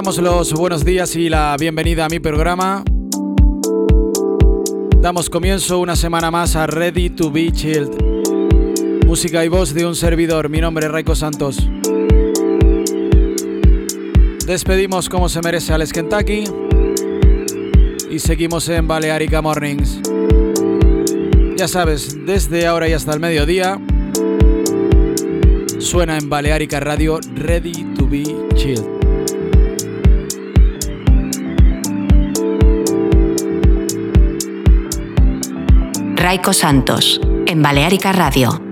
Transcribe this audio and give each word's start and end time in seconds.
Damos 0.00 0.16
los 0.16 0.54
buenos 0.54 0.82
días 0.82 1.14
y 1.14 1.28
la 1.28 1.54
bienvenida 1.60 2.06
a 2.06 2.08
mi 2.08 2.20
programa. 2.20 2.82
Damos 4.98 5.28
comienzo 5.28 5.78
una 5.78 5.94
semana 5.94 6.30
más 6.30 6.56
a 6.56 6.66
Ready 6.66 7.10
to 7.10 7.30
Be 7.30 7.52
Chilled. 7.52 7.90
Música 9.04 9.44
y 9.44 9.48
voz 9.48 9.74
de 9.74 9.84
un 9.84 9.94
servidor, 9.94 10.48
mi 10.48 10.58
nombre 10.58 10.86
es 10.86 10.92
Raiko 10.92 11.14
Santos. 11.14 11.68
Despedimos 14.46 15.10
como 15.10 15.28
se 15.28 15.42
merece 15.42 15.74
al 15.74 15.86
Kentucky 15.86 16.44
y 18.10 18.18
seguimos 18.20 18.70
en 18.70 18.88
Balearica 18.88 19.42
Mornings. 19.42 20.00
Ya 21.58 21.68
sabes, 21.68 22.16
desde 22.24 22.66
ahora 22.66 22.88
y 22.88 22.94
hasta 22.94 23.12
el 23.12 23.20
mediodía 23.20 23.78
suena 25.78 26.16
en 26.16 26.30
Balearica 26.30 26.80
Radio 26.80 27.20
Ready 27.34 27.84
to 27.98 28.08
Be 28.08 28.24
Chilled. 28.54 28.89
Raico 36.30 36.52
Santos, 36.52 37.20
en 37.48 37.60
Balearica 37.60 38.12
Radio. 38.12 38.69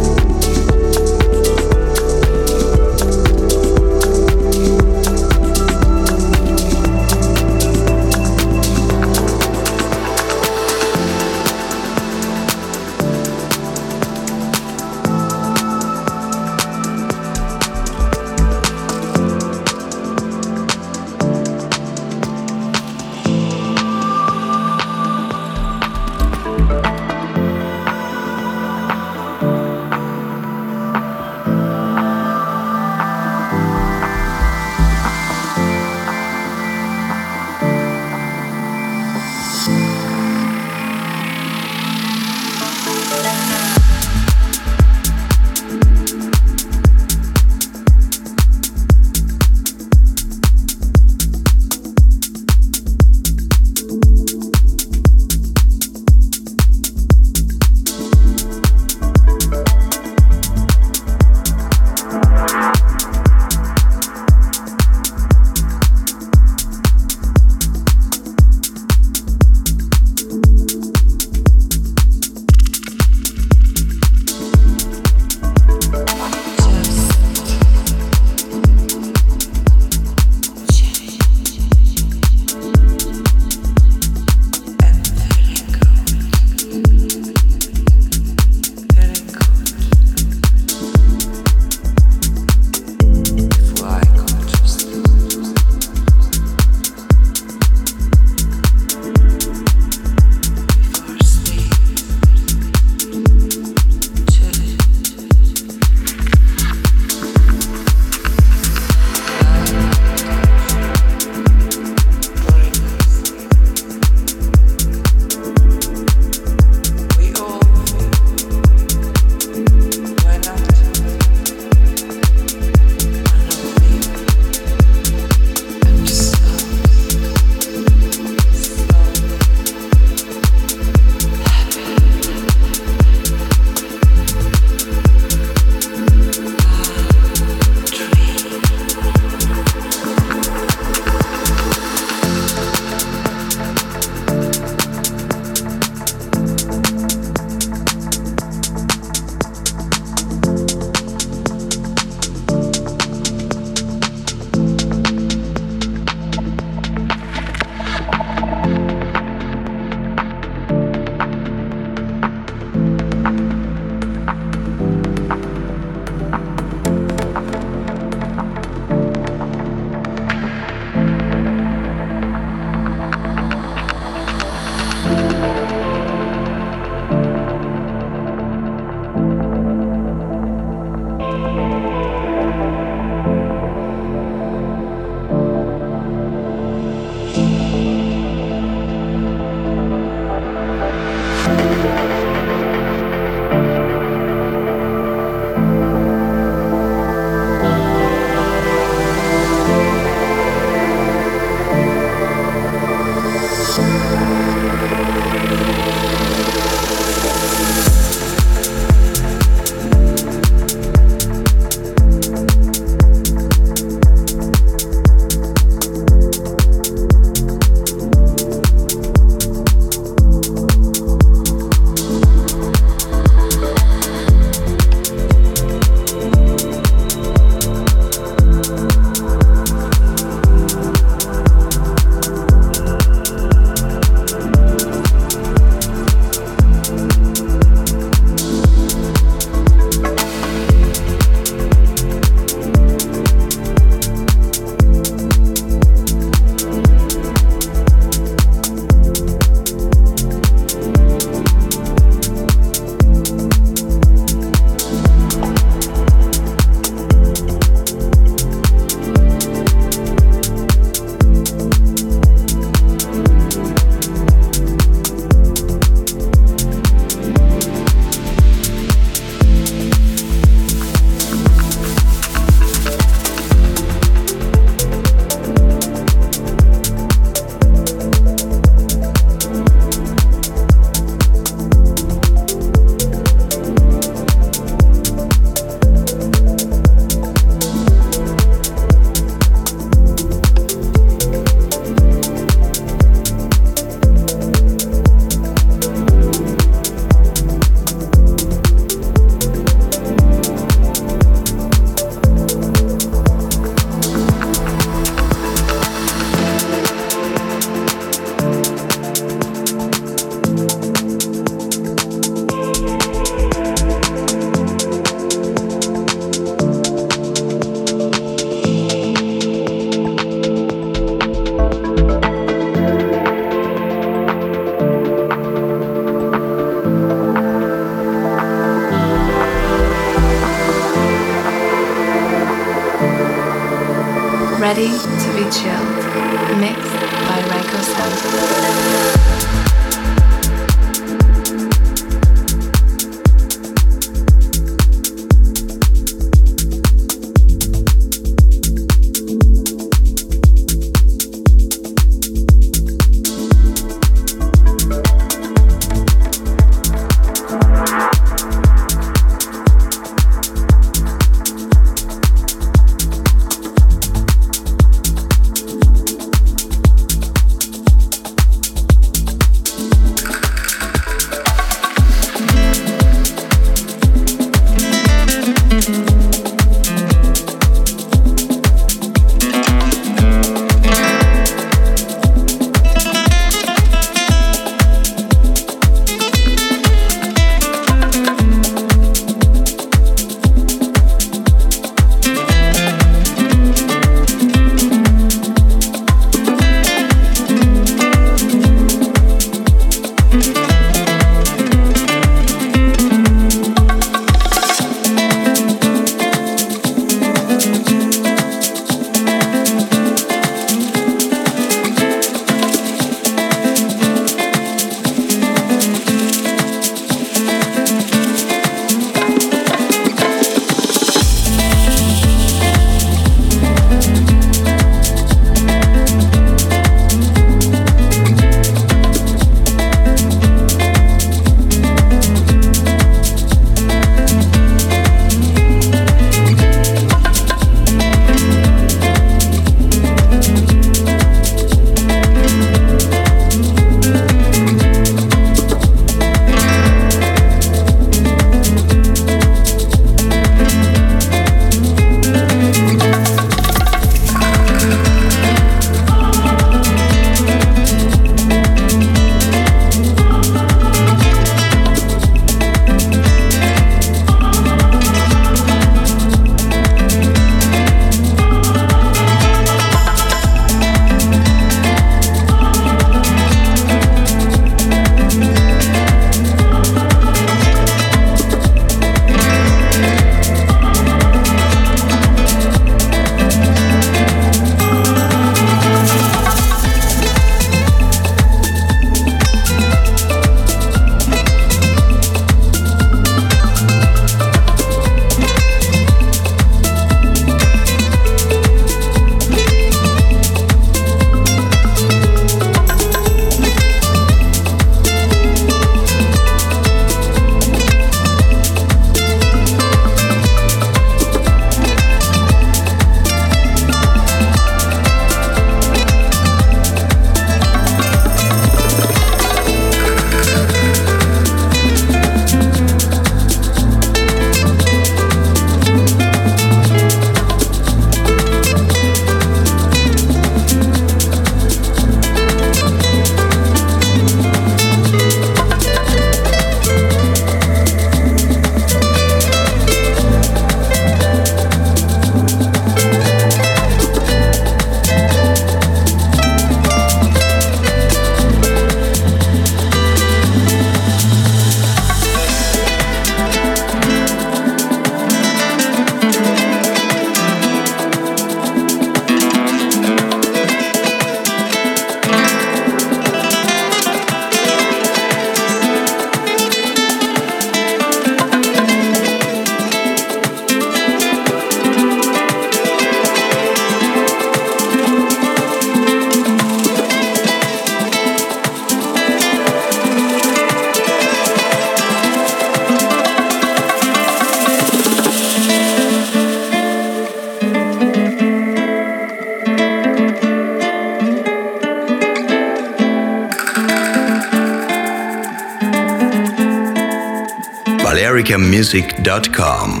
Music.com. 598.57 600.00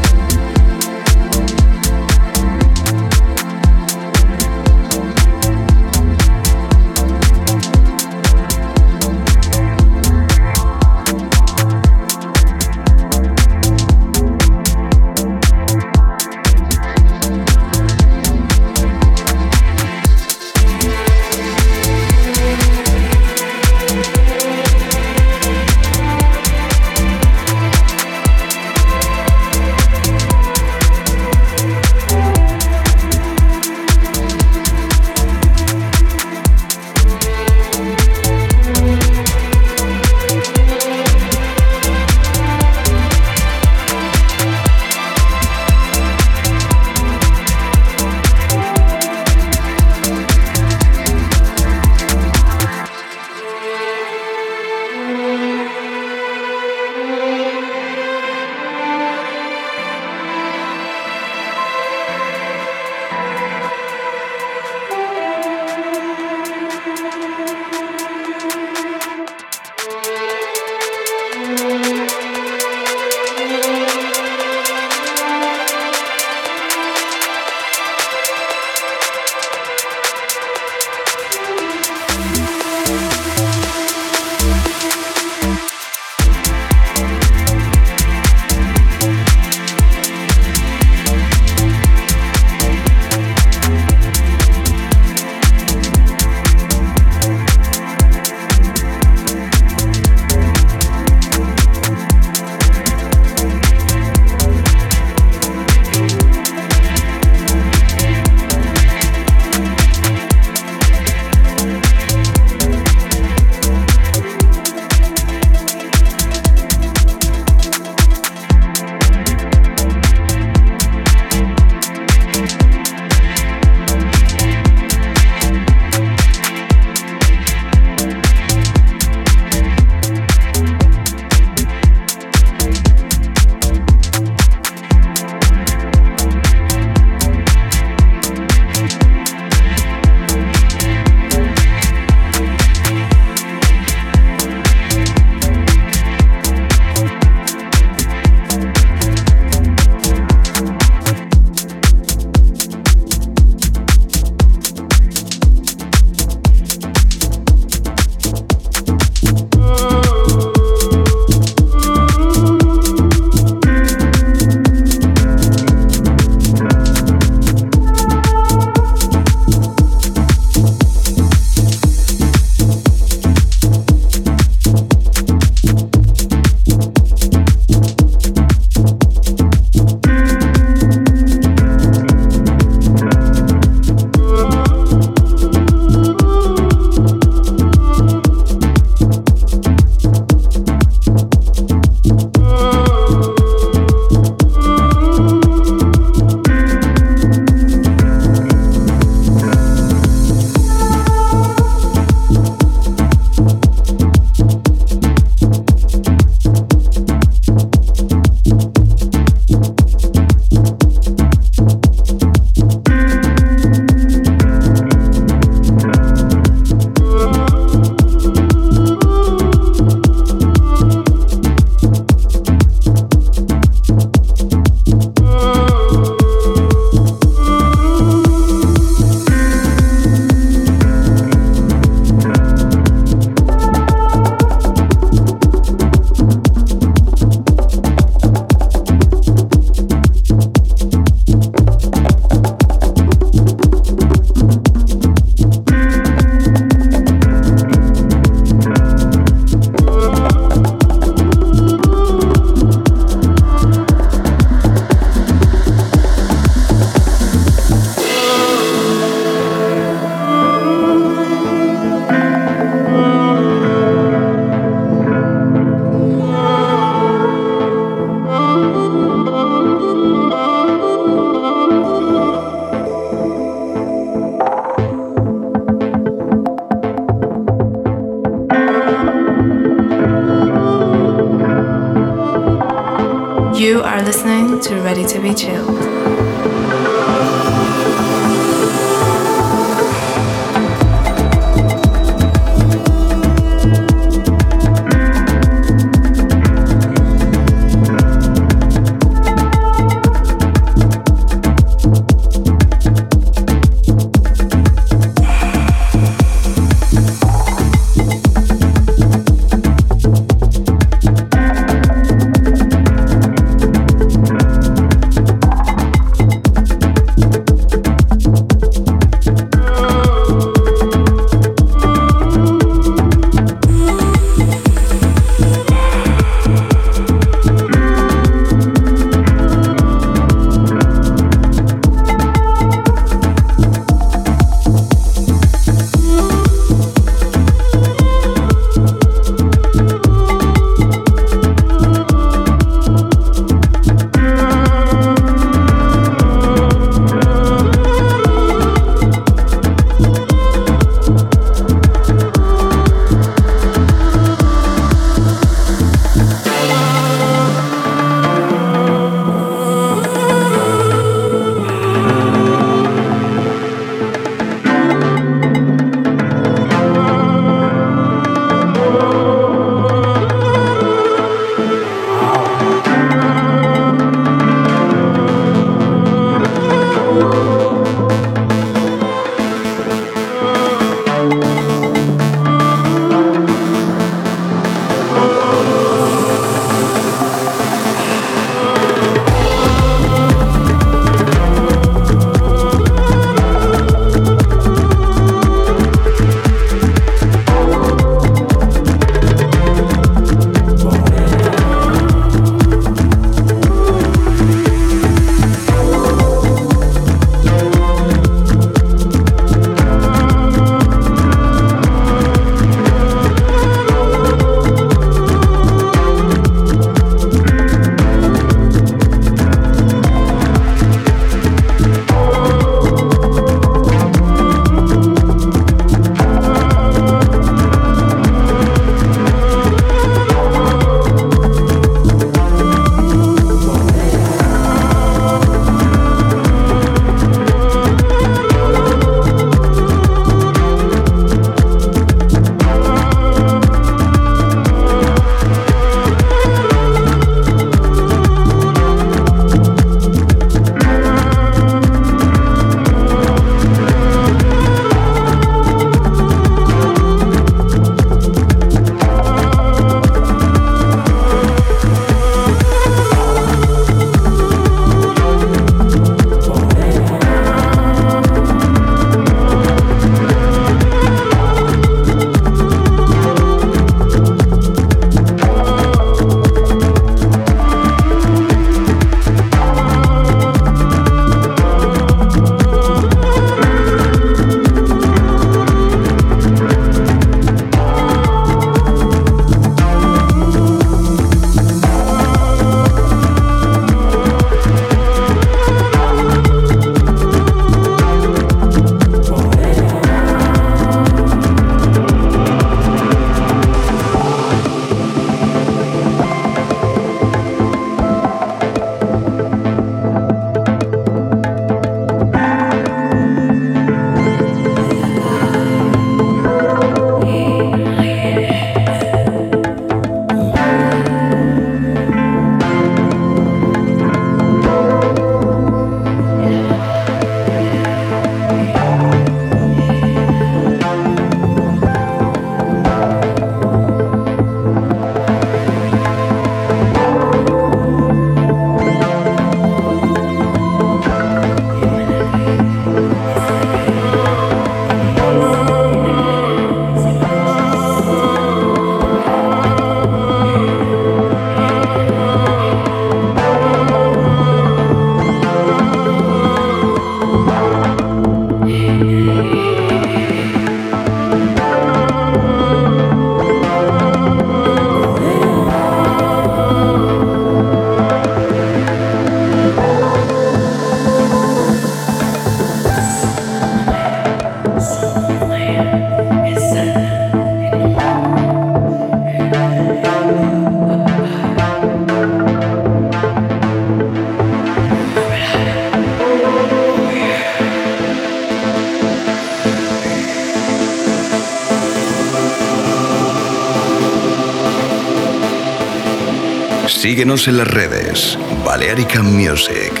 Síguenos 597.11 597.49
en 597.49 597.57
las 597.57 597.67
redes. 597.67 598.39
Balearica 598.63 599.21
Music. 599.21 600.00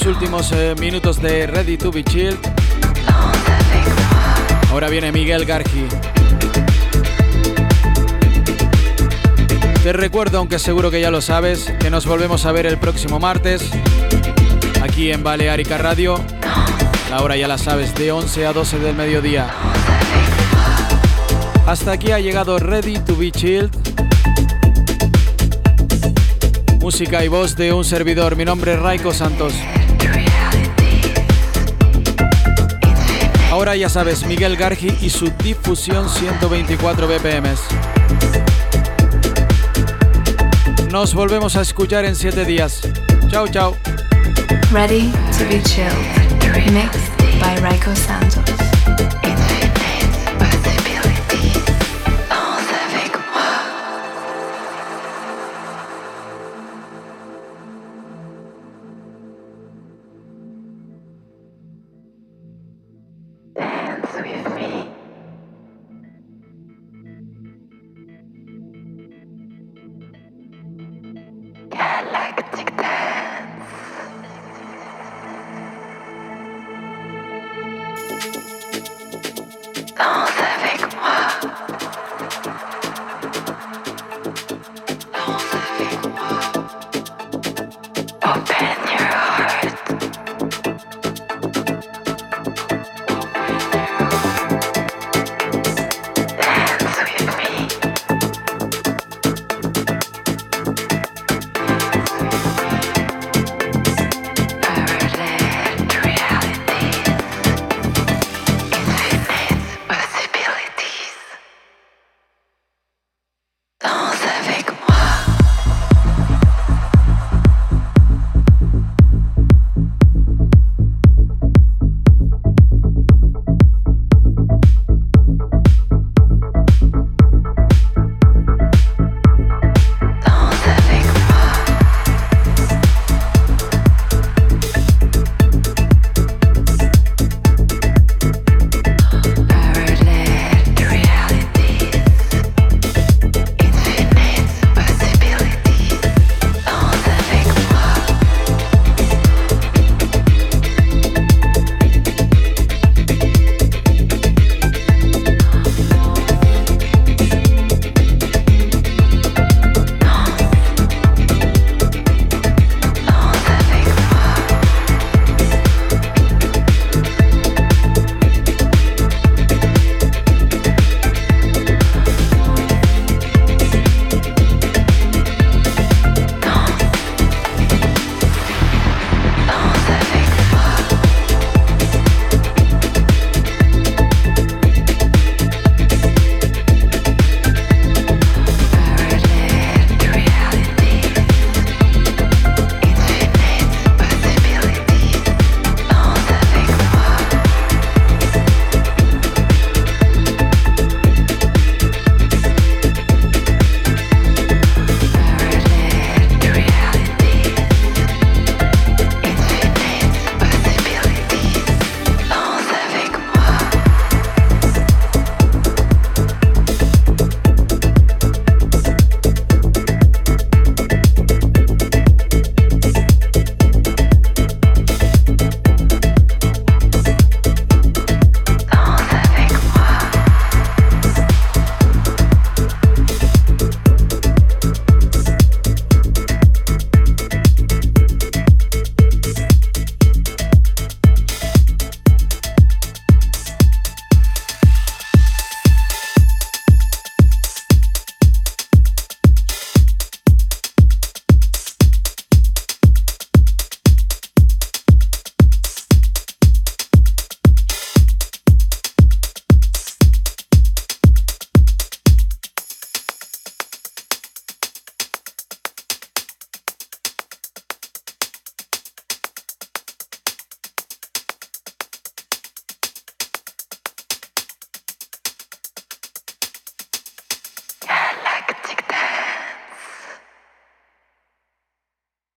Los 0.00 0.06
últimos 0.06 0.52
eh, 0.52 0.74
minutos 0.78 1.20
de 1.20 1.46
Ready 1.46 1.76
to 1.76 1.90
Be 1.90 2.04
Chilled. 2.04 2.36
Ahora 4.70 4.88
viene 4.88 5.10
Miguel 5.10 5.44
Gargi. 5.44 5.86
Te 9.82 9.92
recuerdo, 9.92 10.38
aunque 10.38 10.58
seguro 10.58 10.90
que 10.90 11.00
ya 11.00 11.10
lo 11.10 11.20
sabes, 11.20 11.72
que 11.80 11.90
nos 11.90 12.06
volvemos 12.06 12.44
a 12.44 12.52
ver 12.52 12.66
el 12.66 12.78
próximo 12.78 13.18
martes 13.18 13.70
aquí 14.82 15.10
en 15.10 15.22
Balearica 15.22 15.78
Radio. 15.78 16.20
La 17.10 17.22
hora 17.22 17.36
ya 17.36 17.48
la 17.48 17.58
sabes, 17.58 17.94
de 17.94 18.12
11 18.12 18.46
a 18.46 18.52
12 18.52 18.78
del 18.78 18.94
mediodía. 18.94 19.48
Hasta 21.66 21.92
aquí 21.92 22.12
ha 22.12 22.20
llegado 22.20 22.58
Ready 22.58 22.98
to 23.00 23.16
Be 23.16 23.32
Chilled. 23.32 23.70
Música 26.80 27.24
y 27.24 27.28
voz 27.28 27.56
de 27.56 27.72
un 27.72 27.84
servidor. 27.84 28.36
Mi 28.36 28.44
nombre 28.44 28.74
es 28.74 28.80
Raiko 28.80 29.12
Santos. 29.12 29.54
Ahora 33.58 33.74
ya 33.74 33.88
sabes, 33.88 34.24
Miguel 34.24 34.56
Gargi 34.56 34.96
y 35.00 35.10
su 35.10 35.32
difusión 35.42 36.08
124 36.08 37.08
BPM. 37.08 37.48
Nos 40.92 41.12
volvemos 41.12 41.56
a 41.56 41.62
escuchar 41.62 42.04
en 42.04 42.14
7 42.14 42.44
días. 42.44 42.82
Chao, 43.32 43.48
chao. 43.48 43.76
Ready 44.70 45.10
to 45.36 45.44
be 45.48 45.60
chilled. 45.64 45.92
Mixed 46.70 47.40
by 47.40 47.56
Raiko 47.60 47.96
Santos. 47.96 48.67